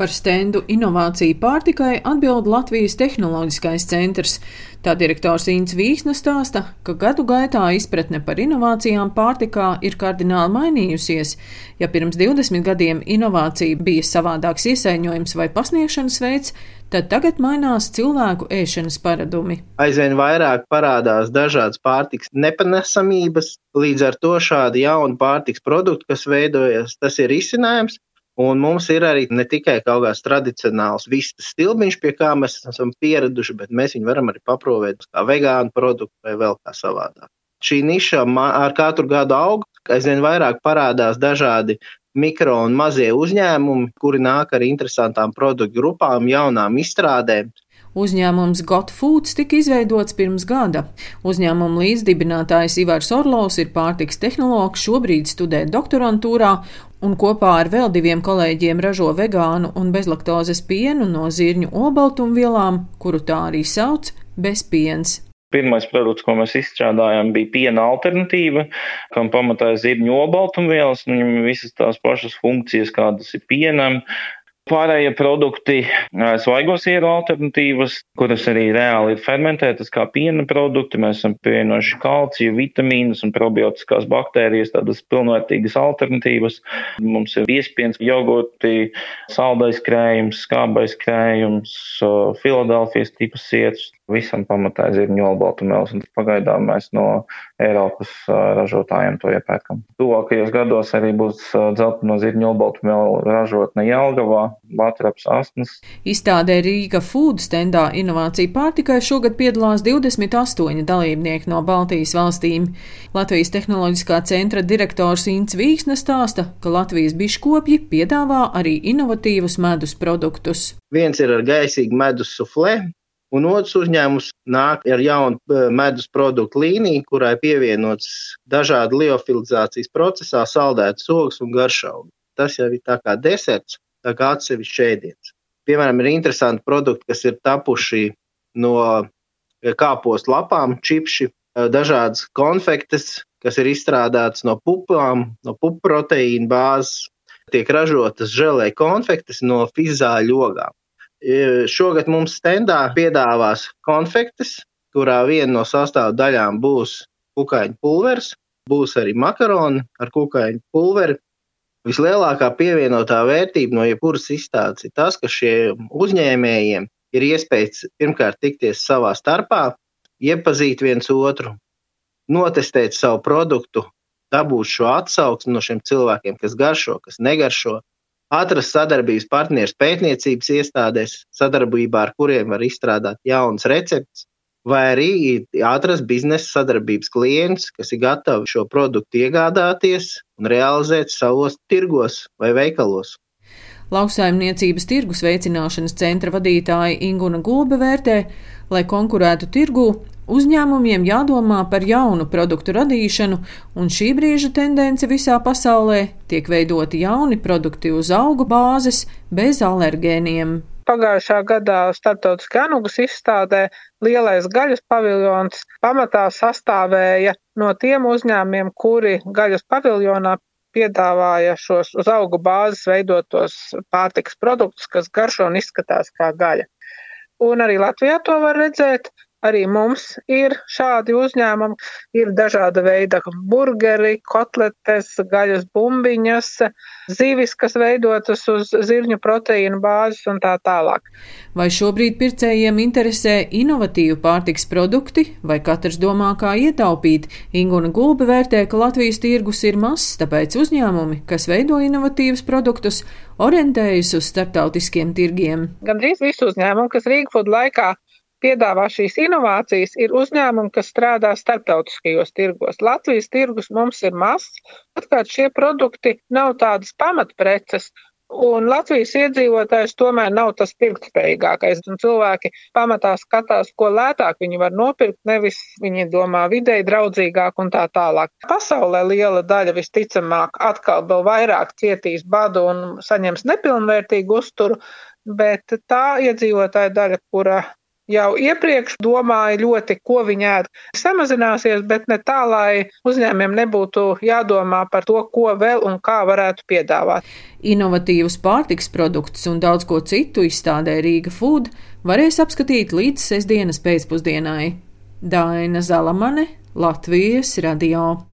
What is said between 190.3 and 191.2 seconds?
un realizēt